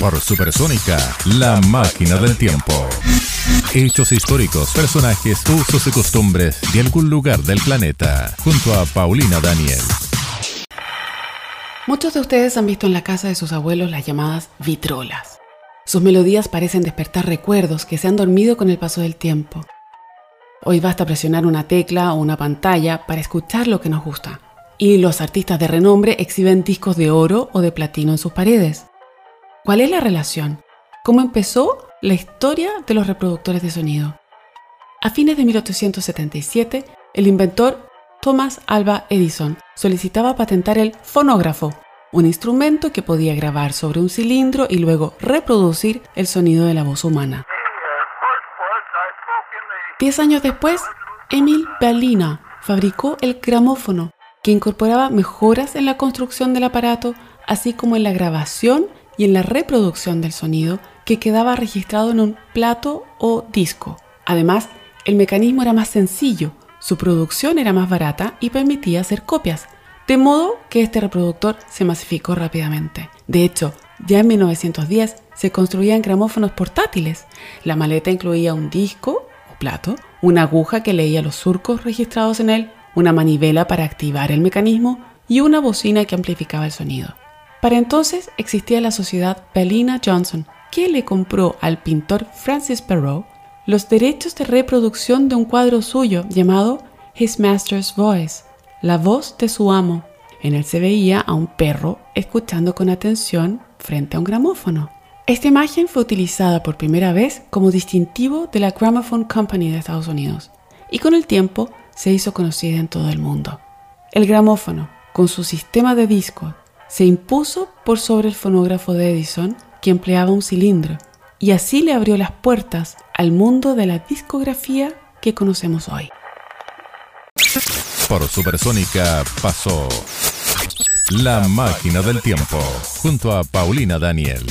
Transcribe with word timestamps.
Por 0.00 0.18
Supersónica, 0.20 0.96
la 1.26 1.60
máquina 1.60 2.16
del 2.16 2.36
tiempo. 2.36 2.88
Hechos 3.74 4.12
históricos, 4.12 4.70
personajes, 4.72 5.42
usos 5.50 5.86
y 5.86 5.90
costumbres 5.90 6.58
de 6.72 6.80
algún 6.80 7.10
lugar 7.10 7.40
del 7.40 7.60
planeta. 7.60 8.32
Junto 8.42 8.72
a 8.72 8.86
Paulina 8.86 9.40
Daniel. 9.40 9.80
Muchos 11.86 12.14
de 12.14 12.20
ustedes 12.20 12.56
han 12.56 12.66
visto 12.66 12.86
en 12.86 12.94
la 12.94 13.02
casa 13.02 13.28
de 13.28 13.34
sus 13.34 13.52
abuelos 13.52 13.90
las 13.90 14.06
llamadas 14.06 14.48
vitrolas. 14.58 15.38
Sus 15.84 16.00
melodías 16.00 16.48
parecen 16.48 16.82
despertar 16.82 17.26
recuerdos 17.26 17.84
que 17.84 17.98
se 17.98 18.08
han 18.08 18.16
dormido 18.16 18.56
con 18.56 18.70
el 18.70 18.78
paso 18.78 19.02
del 19.02 19.16
tiempo. 19.16 19.64
Hoy 20.64 20.80
basta 20.80 21.04
presionar 21.04 21.46
una 21.46 21.64
tecla 21.64 22.12
o 22.12 22.16
una 22.16 22.36
pantalla 22.36 23.06
para 23.06 23.20
escuchar 23.20 23.66
lo 23.66 23.80
que 23.80 23.88
nos 23.88 24.04
gusta. 24.04 24.40
Y 24.78 24.98
los 24.98 25.20
artistas 25.20 25.58
de 25.58 25.66
renombre 25.66 26.16
exhiben 26.20 26.62
discos 26.62 26.96
de 26.96 27.10
oro 27.10 27.50
o 27.52 27.60
de 27.60 27.72
platino 27.72 28.12
en 28.12 28.18
sus 28.18 28.32
paredes. 28.32 28.86
¿Cuál 29.64 29.80
es 29.80 29.90
la 29.90 30.00
relación? 30.00 30.62
¿Cómo 31.04 31.20
empezó 31.20 31.88
la 32.00 32.14
historia 32.14 32.70
de 32.86 32.94
los 32.94 33.08
reproductores 33.08 33.60
de 33.60 33.70
sonido? 33.70 34.18
A 35.02 35.10
fines 35.10 35.36
de 35.36 35.44
1877, 35.44 36.84
el 37.12 37.26
inventor 37.26 37.90
Thomas 38.20 38.60
Alva 38.66 39.06
Edison 39.10 39.58
solicitaba 39.74 40.36
patentar 40.36 40.78
el 40.78 40.94
fonógrafo, 41.02 41.72
un 42.12 42.26
instrumento 42.26 42.92
que 42.92 43.02
podía 43.02 43.34
grabar 43.34 43.72
sobre 43.72 44.00
un 44.00 44.08
cilindro 44.08 44.66
y 44.68 44.78
luego 44.78 45.14
reproducir 45.20 46.02
el 46.14 46.26
sonido 46.26 46.66
de 46.66 46.74
la 46.74 46.84
voz 46.84 47.04
humana. 47.04 47.46
Diez 49.98 50.20
años 50.20 50.42
después, 50.42 50.80
Emil 51.30 51.66
Berliner 51.80 52.38
fabricó 52.60 53.16
el 53.20 53.40
gramófono, 53.42 54.12
que 54.42 54.50
incorporaba 54.50 55.10
mejoras 55.10 55.76
en 55.76 55.86
la 55.86 55.96
construcción 55.96 56.54
del 56.54 56.64
aparato, 56.64 57.14
así 57.46 57.72
como 57.72 57.96
en 57.96 58.02
la 58.02 58.12
grabación 58.12 58.86
y 59.16 59.24
en 59.24 59.32
la 59.32 59.42
reproducción 59.42 60.20
del 60.20 60.32
sonido 60.32 60.78
que 61.04 61.18
quedaba 61.18 61.56
registrado 61.56 62.10
en 62.10 62.20
un 62.20 62.36
plato 62.52 63.04
o 63.18 63.44
disco. 63.52 63.96
Además, 64.26 64.68
el 65.04 65.16
mecanismo 65.16 65.62
era 65.62 65.72
más 65.72 65.88
sencillo, 65.88 66.52
su 66.80 66.96
producción 66.96 67.58
era 67.58 67.72
más 67.72 67.88
barata 67.88 68.36
y 68.40 68.50
permitía 68.50 69.00
hacer 69.00 69.22
copias, 69.22 69.66
de 70.06 70.16
modo 70.16 70.58
que 70.70 70.82
este 70.82 71.00
reproductor 71.00 71.56
se 71.68 71.84
masificó 71.84 72.34
rápidamente. 72.34 73.10
De 73.26 73.44
hecho, 73.44 73.72
ya 74.06 74.20
en 74.20 74.28
1910 74.28 75.16
se 75.34 75.50
construían 75.50 76.02
gramófonos 76.02 76.52
portátiles. 76.52 77.26
La 77.64 77.76
maleta 77.76 78.10
incluía 78.10 78.54
un 78.54 78.70
disco 78.70 79.26
o 79.52 79.58
plato, 79.58 79.96
una 80.22 80.42
aguja 80.42 80.82
que 80.82 80.92
leía 80.92 81.22
los 81.22 81.34
surcos 81.34 81.84
registrados 81.84 82.40
en 82.40 82.50
él, 82.50 82.70
una 82.98 83.12
manivela 83.12 83.68
para 83.68 83.84
activar 83.84 84.32
el 84.32 84.40
mecanismo 84.40 84.98
y 85.28 85.40
una 85.40 85.60
bocina 85.60 86.04
que 86.04 86.16
amplificaba 86.16 86.66
el 86.66 86.72
sonido. 86.72 87.14
Para 87.62 87.76
entonces 87.76 88.30
existía 88.38 88.80
la 88.80 88.90
sociedad 88.90 89.44
Bellina 89.54 90.00
Johnson, 90.04 90.46
que 90.72 90.88
le 90.88 91.04
compró 91.04 91.56
al 91.60 91.80
pintor 91.82 92.26
Francis 92.34 92.82
Perrault 92.82 93.24
los 93.66 93.88
derechos 93.88 94.34
de 94.34 94.44
reproducción 94.44 95.28
de 95.28 95.36
un 95.36 95.44
cuadro 95.44 95.80
suyo 95.80 96.24
llamado 96.28 96.82
His 97.14 97.38
Master's 97.38 97.94
Voice, 97.94 98.42
la 98.82 98.98
voz 98.98 99.36
de 99.38 99.48
su 99.48 99.70
amo. 99.70 100.02
En 100.42 100.54
él 100.54 100.64
se 100.64 100.80
veía 100.80 101.20
a 101.20 101.34
un 101.34 101.46
perro 101.46 102.00
escuchando 102.16 102.74
con 102.74 102.88
atención 102.88 103.60
frente 103.78 104.16
a 104.16 104.20
un 104.20 104.24
gramófono. 104.24 104.90
Esta 105.26 105.46
imagen 105.46 105.86
fue 105.86 106.02
utilizada 106.02 106.62
por 106.62 106.76
primera 106.76 107.12
vez 107.12 107.42
como 107.50 107.70
distintivo 107.70 108.48
de 108.50 108.60
la 108.60 108.70
Gramophone 108.70 109.26
Company 109.26 109.70
de 109.70 109.78
Estados 109.78 110.08
Unidos 110.08 110.50
y 110.90 110.98
con 110.98 111.14
el 111.14 111.26
tiempo 111.26 111.70
se 111.98 112.12
hizo 112.12 112.32
conocida 112.32 112.78
en 112.78 112.86
todo 112.86 113.08
el 113.10 113.18
mundo. 113.18 113.60
El 114.12 114.26
gramófono, 114.26 114.88
con 115.12 115.26
su 115.26 115.42
sistema 115.42 115.96
de 115.96 116.06
discos, 116.06 116.54
se 116.88 117.04
impuso 117.04 117.70
por 117.84 117.98
sobre 117.98 118.28
el 118.28 118.36
fonógrafo 118.36 118.92
de 118.92 119.10
Edison, 119.10 119.56
que 119.82 119.90
empleaba 119.90 120.30
un 120.30 120.42
cilindro, 120.42 120.96
y 121.40 121.50
así 121.50 121.82
le 121.82 121.92
abrió 121.92 122.16
las 122.16 122.30
puertas 122.30 122.96
al 123.14 123.32
mundo 123.32 123.74
de 123.74 123.86
la 123.86 123.98
discografía 123.98 124.94
que 125.20 125.34
conocemos 125.34 125.88
hoy. 125.88 126.08
Por 128.08 128.28
Supersónica 128.28 129.24
pasó 129.42 129.88
La 131.10 131.48
Máquina 131.48 132.00
del 132.00 132.22
Tiempo, 132.22 132.60
junto 133.02 133.36
a 133.36 133.42
Paulina 133.42 133.98
Daniel. 133.98 134.46